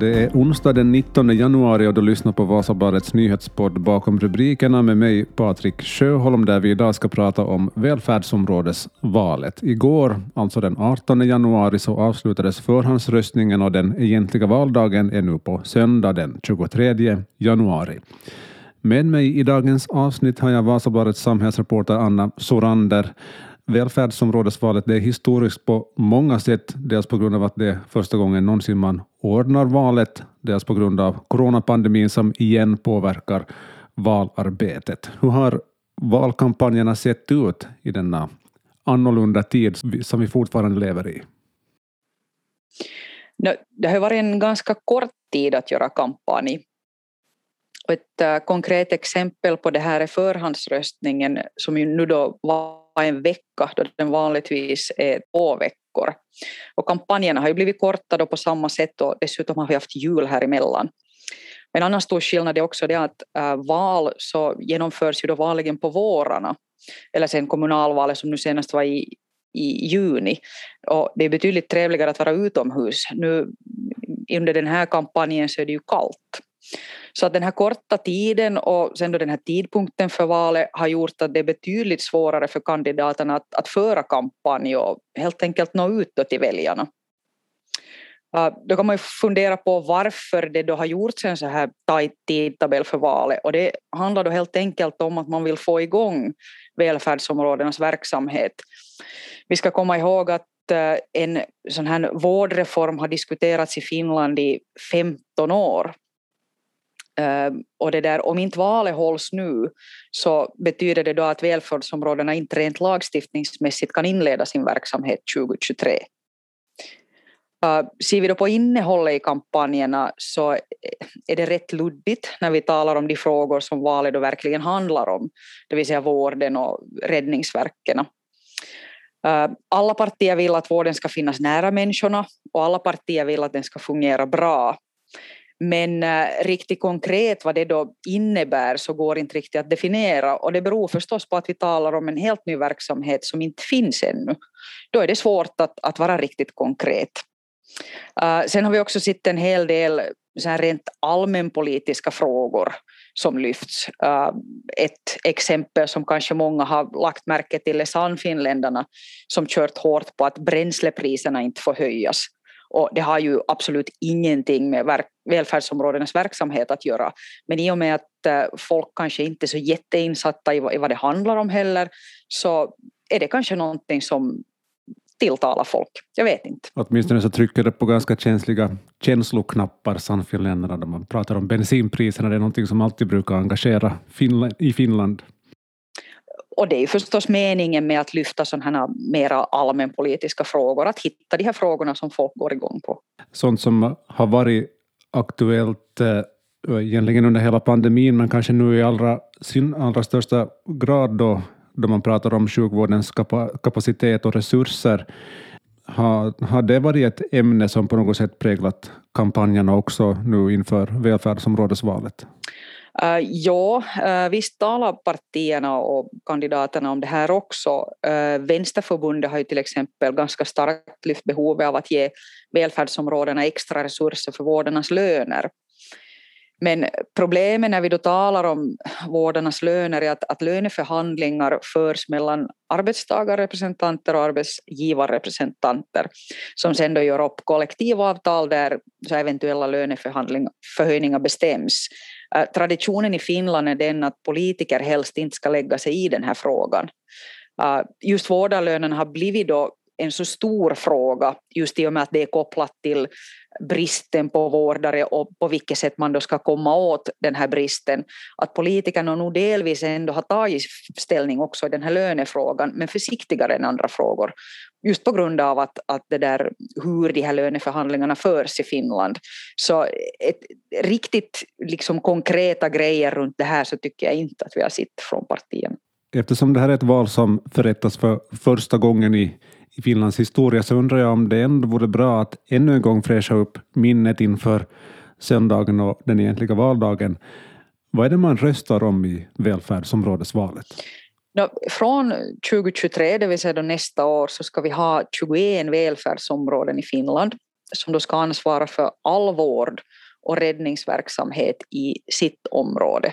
[0.00, 4.96] Det är onsdag den 19 januari och du lyssnar på Vasabladets nyhetspodd bakom rubrikerna med
[4.96, 9.62] mig Patrik Sjöholm där vi idag ska prata om välfärdsområdesvalet.
[9.62, 15.60] Igår, alltså den 18 januari, så avslutades förhandsröstningen och den egentliga valdagen är nu på
[15.64, 17.98] söndag den 23 januari.
[18.80, 23.12] Med mig i dagens avsnitt har jag Vasabladets samhällsreporter Anna Sorander
[23.68, 28.16] välfärdsområdesvalet det är historiskt på många sätt, dels på grund av att det är första
[28.16, 33.46] gången någonsin man ordnar valet, dels på grund av coronapandemin som igen påverkar
[33.94, 35.10] valarbetet.
[35.20, 35.62] Hur har
[36.02, 38.28] valkampanjerna sett ut i denna
[38.84, 41.22] annorlunda tid som vi fortfarande lever i?
[43.70, 46.58] Det har varit en ganska kort tid att göra kampanj.
[47.88, 52.82] Och ett äh, konkret exempel på det här är förhandsröstningen som ju nu då var
[53.00, 56.14] en vecka då den vanligtvis är två veckor.
[56.74, 59.96] Och kampanjerna har ju blivit korta då på samma sätt och dessutom har vi haft
[59.96, 60.88] jul här emellan.
[61.72, 65.78] En annan stor skillnad är också det att äh, val så genomförs ju då vanligen
[65.78, 66.56] på vårarna
[67.12, 69.14] eller sen kommunalvalet som nu senast var i,
[69.54, 70.38] i juni.
[70.86, 73.02] Och det är betydligt trevligare att vara utomhus.
[73.14, 73.46] Nu
[74.36, 76.40] under den här kampanjen så är det ju kallt.
[77.12, 80.86] Så att den här korta tiden och sen då den här tidpunkten för valet har
[80.86, 85.74] gjort att det är betydligt svårare för kandidaterna att, att föra kampanj och helt enkelt
[85.74, 86.86] nå ut till väljarna.
[88.68, 92.12] Då kan man ju fundera på varför det då har gjorts en så här tajt
[92.26, 96.32] tidtabell för valet och det handlar då helt enkelt om att man vill få igång
[96.76, 98.52] välfärdsområdenas verksamhet.
[99.48, 104.60] Vi ska komma ihåg att eh, en sån här vårdreform har diskuterats i Finland i
[104.92, 105.94] 15 år
[107.18, 109.70] Ehm, och det där, om inte valet hålls nu
[110.10, 115.90] så betyder det då att välfärdsområdena inte rent lagstiftningsmässigt kan inleda sin verksamhet 2023.
[117.64, 120.58] Uh, ehm, ser vi då på innehållet i kampanjerna så eh,
[121.26, 125.08] är det rätt luddigt när vi talar om de frågor som valet då verkligen handlar
[125.08, 125.30] om,
[125.68, 127.98] det vill säga vården och räddningsverken.
[127.98, 128.06] Uh,
[129.26, 133.52] ehm, alla partier vill att vården ska finnas nära människorna och alla partier vill att
[133.52, 134.78] den ska fungera bra
[135.60, 140.52] men äh, riktigt konkret vad det då innebär så går inte riktigt att definiera och
[140.52, 144.02] det beror förstås på att vi talar om en helt ny verksamhet som inte finns
[144.02, 144.34] ännu.
[144.90, 147.10] Då är det svårt att, att vara riktigt konkret.
[148.22, 150.02] Uh, sen har vi också sett en hel del
[150.40, 152.74] så här rent allmänpolitiska frågor
[153.14, 153.88] som lyfts.
[154.04, 154.32] Uh,
[154.76, 158.86] ett exempel som kanske många har lagt märke till är Sannfinländarna
[159.26, 162.26] som kört hårt på att bränslepriserna inte får höjas.
[162.70, 167.12] Och det har ju absolut ingenting med verk, välfärdsområdenas verksamhet att göra.
[167.46, 170.94] Men i och med att eh, folk kanske inte är så jätteinsatta i vad det
[170.94, 171.88] handlar om heller
[172.28, 172.74] så
[173.10, 174.44] är det kanske någonting som
[175.18, 175.88] tilltalar folk.
[176.14, 176.68] Jag vet inte.
[176.74, 182.28] Åtminstone så trycker det på ganska känsliga känsloknappar, Sannfinländarna, när man pratar om bensinpriserna.
[182.28, 185.22] Det är någonting som alltid brukar engagera Finland, i Finland
[186.58, 190.98] och det är ju förstås meningen med att lyfta sådana här mera allmänpolitiska frågor, att
[190.98, 193.00] hitta de här frågorna som folk går igång på.
[193.32, 194.70] Sånt som har varit
[195.10, 200.48] aktuellt eh, egentligen under hela pandemin, men kanske nu i allra, sin allra största
[200.80, 201.42] grad då,
[201.72, 203.10] då man pratar om sjukvårdens
[203.62, 205.06] kapacitet och resurser.
[205.84, 210.86] Har, har det varit ett ämne som på något sätt präglat kampanjerna också nu inför
[210.86, 212.26] välfärdsområdesvalet?
[213.02, 217.70] Uh, ja, uh, visst talar partierna och kandidaterna om det här också.
[218.06, 222.10] Uh, Vänsterförbundet har ju till exempel ganska starkt lyft behovet av att ge
[222.52, 225.50] välfärdsområdena extra resurser för vårdarnas löner.
[226.60, 226.86] Men
[227.16, 228.76] problemet när vi då talar om
[229.08, 236.06] vårdarnas löner är att, att löneförhandlingar förs mellan arbetstagarrepresentanter och arbetsgivarrepresentanter
[236.54, 241.86] som sen då gör upp kollektivavtal där så eventuella löneförhöjningar bestäms.
[242.36, 246.24] Äh, traditionen i Finland är den att politiker helst inte ska lägga sig i den
[246.24, 246.88] här frågan.
[247.62, 252.08] Äh, just vårdarlönen har blivit då en så stor fråga just i och med att
[252.12, 253.08] det är kopplat till
[253.68, 258.04] bristen på vårdare och på vilket sätt man då ska komma åt den här bristen.
[258.36, 260.62] Att politikerna nog delvis ändå har tagit
[260.98, 264.32] ställning också i den här lönefrågan men försiktigare än andra frågor.
[264.86, 266.52] Just på grund av att, att det där,
[266.84, 269.18] hur de här löneförhandlingarna förs i Finland.
[269.56, 269.82] Så
[270.20, 270.38] ett,
[270.82, 275.00] riktigt liksom konkreta grejer runt det här så tycker jag inte att vi har sett
[275.10, 275.76] från partierna.
[276.16, 279.36] Eftersom det här är ett val som förrättas för första gången i
[279.78, 283.02] i Finlands historia så undrar jag om det ändå vore bra att ännu en gång
[283.02, 284.66] fräscha upp minnet inför
[285.18, 287.18] söndagen och den egentliga valdagen.
[287.90, 290.66] Vad är det man röstar om i välfärdsområdesvalet?
[291.70, 292.12] Från
[292.50, 297.34] 2023, det vill säga nästa år, så ska vi ha 21 välfärdsområden i Finland.
[297.74, 299.80] som då ska ansvara för all vård
[300.22, 303.12] och räddningsverksamhet i sitt område.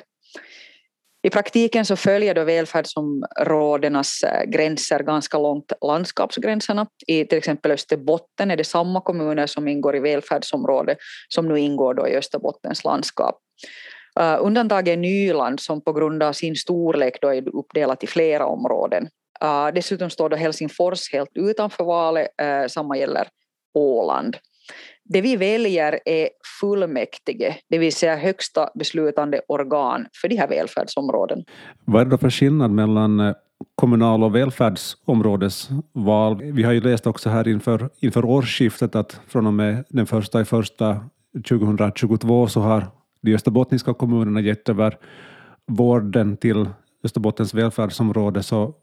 [1.25, 6.87] I praktiken så följer då välfärdsområdenas eh, gränser ganska långt landskapsgränserna.
[7.07, 10.97] I till exempel Österbotten är det samma kommuner som ingår i välfärdsområdet
[11.29, 13.39] som nu ingår då i Österbottens landskap.
[14.19, 18.07] Eh, uh, undantaget är Nyland som på grund av sin storlek då är uppdelat i
[18.07, 19.07] flera områden.
[19.43, 23.27] Uh, dessutom står då Helsingfors helt utanför valet, uh, samma gäller
[23.73, 24.37] Åland.
[25.09, 26.29] Det vi väljer är
[26.59, 31.43] fullmäktige, det vill säga högsta beslutande organ för de här välfärdsområden.
[31.85, 33.35] Vad är det då för skillnad mellan eh,
[33.75, 36.43] kommunal och välfärdsområdesval?
[36.43, 40.41] Vi har ju läst också här inför, inför årsskiftet att från och med den första
[40.41, 40.99] i första
[41.47, 42.87] 2022 så har
[43.21, 44.97] de österbottniska kommunerna gett över
[45.67, 46.69] vården till
[47.03, 48.43] Österbottens välfärdsområde.
[48.43, 48.73] Så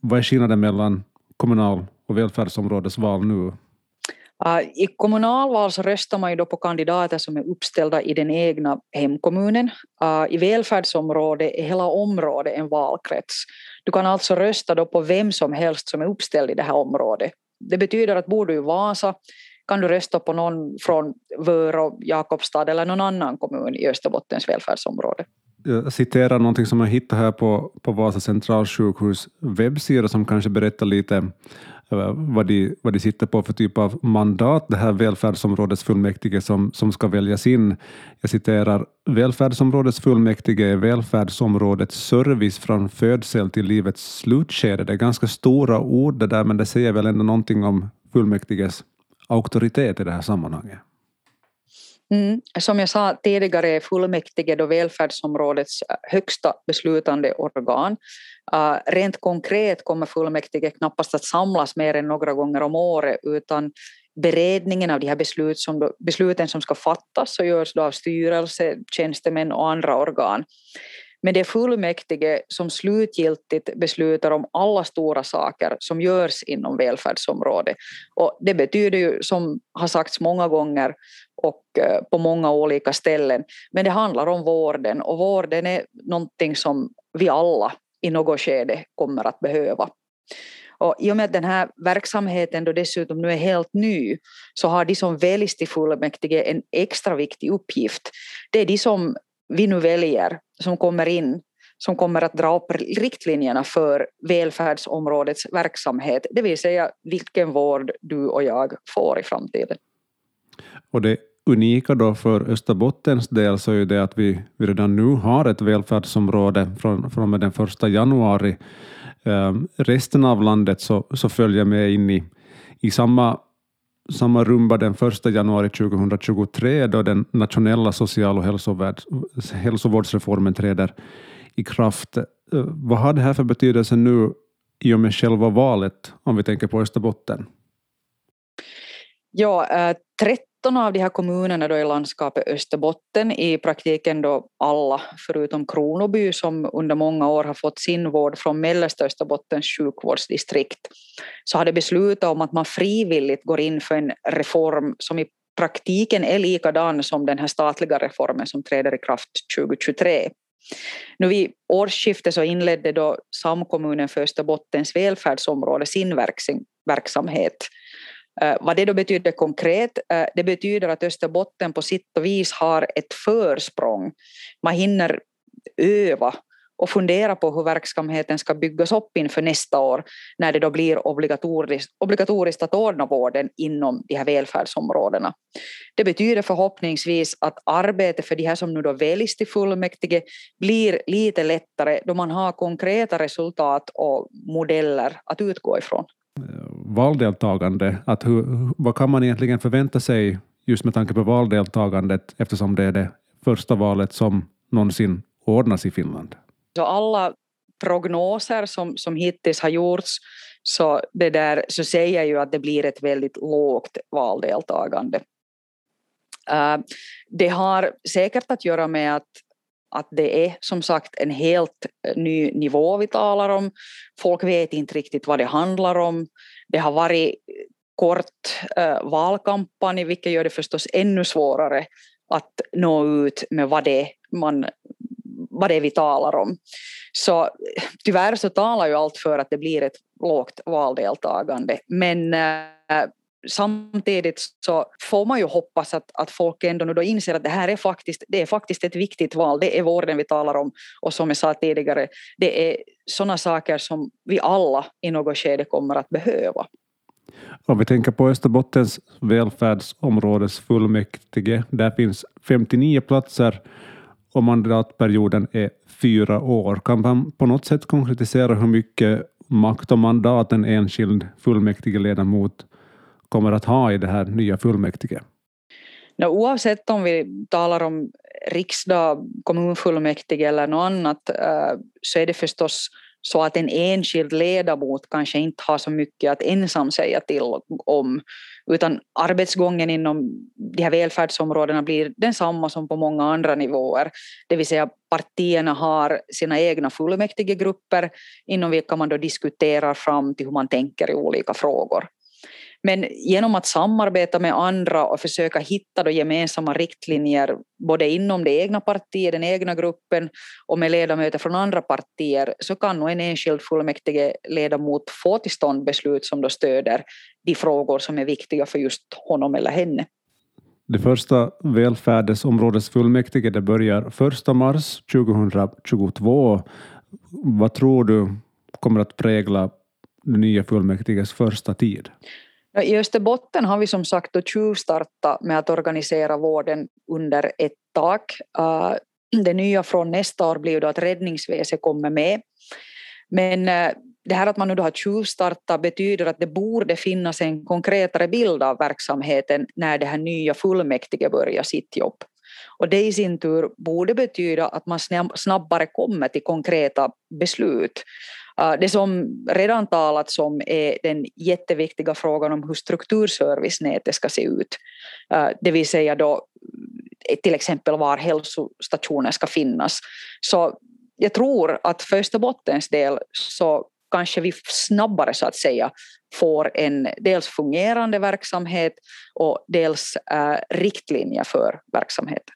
[0.00, 1.04] vad är skillnaden mellan
[1.36, 3.52] kommunal och välfärdsområdesval nu?
[4.46, 8.30] Äh, I kommunalval så röstar man ju då på kandidater som är uppställda i den
[8.30, 9.70] egna hemkommunen.
[10.02, 13.44] Äh, I välfärdsområdet är hela området en valkrets.
[13.84, 16.74] Du kan alltså rösta då på vem som helst som är uppställd i det här
[16.74, 17.32] området.
[17.60, 19.14] Det betyder att bor du i Vasa
[19.68, 25.24] kan du rösta på någon från Vörå, Jakobstad eller någon annan kommun i Österbottens välfärdsområde.
[25.64, 30.86] Jag citerar någonting som jag hittade här på, på Vasa centralsjukhus webbsida som kanske berättar
[30.86, 31.30] lite
[31.90, 36.72] Eh, vad de, vad de sitter på för typ av mandat, det här välfärdsområdesfullmäktige som,
[36.72, 37.76] som ska väljas in.
[38.20, 44.84] Jag citerar, välfärdsområdesfullmäktige är välfärdsområdets service från födsel till livets slutskede.
[44.84, 48.84] Det är ganska stora ord det där, men det säger väl ändå någonting om fullmäktiges
[49.28, 50.78] auktoritet i det här sammanhanget.
[52.14, 52.40] Mm.
[52.58, 57.96] Som jag sa tidigare är fullmäktige då välfärdsområdets äh, högsta beslutande organ.
[58.54, 63.72] Uh, rent konkret kommer fullmäktige knappast att samlas mer än några gånger om året utan
[64.22, 68.76] beredningen av de här beslut som, besluten som ska fattas så görs då av styrelse,
[68.92, 70.44] tjänstemän och andra organ.
[71.22, 77.76] Men det är fullmäktige som slutgiltigt beslutar om alla stora saker som görs inom välfärdsområdet.
[78.14, 80.94] Och det betyder ju, som har sagts många gånger
[81.42, 86.56] och eh, på många olika ställen, men det handlar om vården och vården är någonting
[86.56, 87.72] som vi alla
[88.02, 89.88] i något skede kommer att behöva.
[90.78, 94.18] Och I och med att den här verksamheten då dessutom nu är helt ny
[94.54, 98.10] så har de som väljs till fullmäktige en extra viktig uppgift.
[98.50, 99.16] Det är de som
[99.48, 101.42] vi nu väljer som kommer in
[101.84, 108.26] som kommer att dra upp riktlinjerna för välfärdsområdets verksamhet, det vill säga vilken vård du
[108.26, 109.76] och jag får i framtiden.
[110.92, 111.18] Och det
[111.52, 115.44] unika då för Österbottens del så är ju det att vi, vi redan nu har
[115.44, 118.56] ett välfärdsområde från, från med den första januari.
[119.24, 122.24] Um, resten av landet så, så följer med in i,
[122.80, 123.40] i samma
[124.12, 124.94] samma rumba den
[125.24, 128.44] 1 januari 2023 då den nationella social och
[129.52, 130.94] hälsovårdsreformen träder
[131.54, 132.18] i kraft.
[132.54, 134.32] Uh, vad har det här för betydelse nu
[134.84, 137.46] i och med själva valet, om vi tänker på Österbotten?
[139.30, 139.96] Ja, eh,
[140.62, 146.32] 13 av de här kommunerna då i landskapet Österbotten, i praktiken då alla förutom Kronoby
[146.32, 150.78] som under många år har fått sin vård från mellersta Österbottens sjukvårdsdistrikt,
[151.44, 155.26] så har det beslutat om att man frivilligt går in för en reform som i
[155.56, 160.30] praktiken är likadan som den här statliga reformen som träder i kraft 2023.
[161.18, 166.16] Nu vid årsskiftet så inledde då samkommunen för Österbottens välfärdsområde sin
[166.86, 167.56] verksamhet
[168.42, 172.52] Eh, vad det då betyder konkret, eh, det betyder att Österbotten på sitt och vis
[172.52, 174.12] har ett försprång.
[174.62, 175.20] Man hinner
[175.76, 176.34] öva
[176.80, 180.04] och fundera på hur verksamheten ska byggas upp inför nästa år
[180.38, 185.34] när det då blir obligatoriskt, obligatoriskt att ordna vården inom de här välfärdsområdena.
[185.94, 190.22] Det betyder förhoppningsvis att arbetet för de här som nu då väljs till fullmäktige
[190.60, 196.04] blir lite lättare då man har konkreta resultat och modeller att utgå ifrån
[196.70, 198.44] valdeltagande, att hur,
[198.76, 203.10] vad kan man egentligen förvänta sig just med tanke på valdeltagandet eftersom det är det
[203.44, 206.34] första valet som någonsin ordnas i Finland?
[206.76, 207.32] Så alla
[207.84, 210.16] prognoser som, som hittills har gjorts
[210.62, 215.20] så, det där, så säger ju att det blir ett väldigt lågt valdeltagande.
[216.50, 216.84] Uh,
[217.28, 219.28] det har säkert att göra med att
[219.90, 223.70] att det är som sagt en helt eh, ny nivå vi talar om.
[224.20, 226.26] Folk vet inte riktigt vad det handlar om.
[226.68, 227.54] Det har varit eh,
[227.94, 228.24] kort
[228.76, 231.86] eh, valkampanj vilket gör det förstås ännu svårare
[232.34, 234.66] att nå ut med vad det, man,
[235.50, 236.56] vad det är vi talar om.
[237.12, 237.48] Så eh,
[238.04, 241.78] tyvärr så talar ju allt för att det blir ett lågt valdeltagande.
[241.86, 243.04] Men eh,
[243.48, 247.50] samtidigt så får man ju hoppas att, att folk ändå nu då inser att det
[247.50, 249.60] här är faktiskt, det är faktiskt ett viktigt val.
[249.60, 253.78] Det är vården vi talar om och som jag sa tidigare, det är sådana saker
[253.78, 256.66] som vi alla i något skede kommer att behöva.
[257.66, 263.60] Om vi tänker på Österbottens välfärdsområdes fullmäktige, där finns 59 platser
[264.32, 266.80] och mandatperioden är fyra år.
[266.84, 272.66] Kan man på något sätt konkretisera hur mycket makt och mandat en enskild fullmäktigeledamot
[273.30, 275.20] kommer att ha i det här nya fullmäktige?
[276.18, 278.10] No, oavsett om vi talar om
[278.50, 282.88] riksdag, kommunfullmäktige eller något annat eh, så är det förstås
[283.22, 287.42] så att en enskild ledamot kanske inte har så mycket att ensam säga till
[287.86, 288.20] om
[288.70, 290.30] utan arbetsgången inom
[290.76, 294.10] de här välfärdsområdena blir densamma som på många andra nivåer.
[294.48, 298.10] Det vill säga partierna har sina egna fullmäktigegrupper
[298.46, 302.08] inom vilka man då diskuterar fram till hur man tänker i olika frågor.
[302.82, 307.56] Men genom att samarbeta med andra och försöka hitta då gemensamma riktlinjer
[307.88, 310.28] både inom det egna partiet, den egna gruppen
[310.66, 315.50] och med ledamöter från andra partier så kan nog en enskild fullmäktige ledamot få till
[315.50, 317.02] stånd beslut som då stöder
[317.44, 320.06] de frågor som är viktiga för just honom eller henne.
[320.88, 326.62] Det första välfärdsområdesfullmäktige det börjar 1 mars 2022.
[327.30, 328.36] Vad tror du
[328.80, 329.70] kommer att prägla
[330.22, 332.08] det nya fullmäktiges första tid?
[332.82, 338.32] I Österbotten har vi som sagt då tjuvstartat med att organisera vården under ett tak.
[338.58, 338.94] Eh,
[339.44, 342.40] det nya från nästa år blir då att räddningsväsendet kommer med.
[343.30, 343.92] Men eh,
[344.24, 348.28] det här att man nu då har tjuvstartat betyder att det borde finnas en konkretare
[348.28, 352.24] bild av verksamheten när det här nya fullmäktige börjar sitt jobb.
[352.78, 354.98] Och det i sin tur borde betyda att man
[355.34, 357.10] snabbare kommer till konkreta
[357.40, 358.02] beslut.
[358.60, 364.42] Eh, det som redan talats om är den jätteviktiga frågan om hur strukturservicenätet ska se
[364.42, 364.76] ut.
[365.34, 366.46] Eh, det vill säga då
[367.28, 369.98] eh, till exempel var hälsostationer ska finnas.
[370.40, 370.78] Så
[371.16, 375.90] jag tror att för Österbottens del så kanske vi snabbare så att säga
[376.34, 378.92] får en dels fungerande verksamhet
[379.34, 380.16] och dels
[380.70, 382.54] riktlinjer för verksamheten.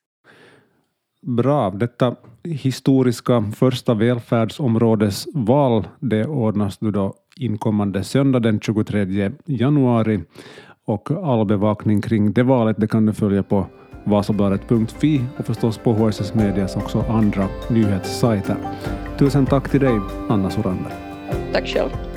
[1.27, 1.71] Bra.
[1.71, 10.21] Detta historiska första välfärdsområdesval det ordnas nu då inkommande söndag den 23 januari
[10.85, 13.67] och all bevakning kring det valet det kan du följa på
[14.05, 18.57] vasabladet.fi och förstås på HSS Medias också andra nyhetssajter.
[19.19, 20.93] Tusen tack till dig, Anna Sorander.
[21.53, 22.14] Tack själv.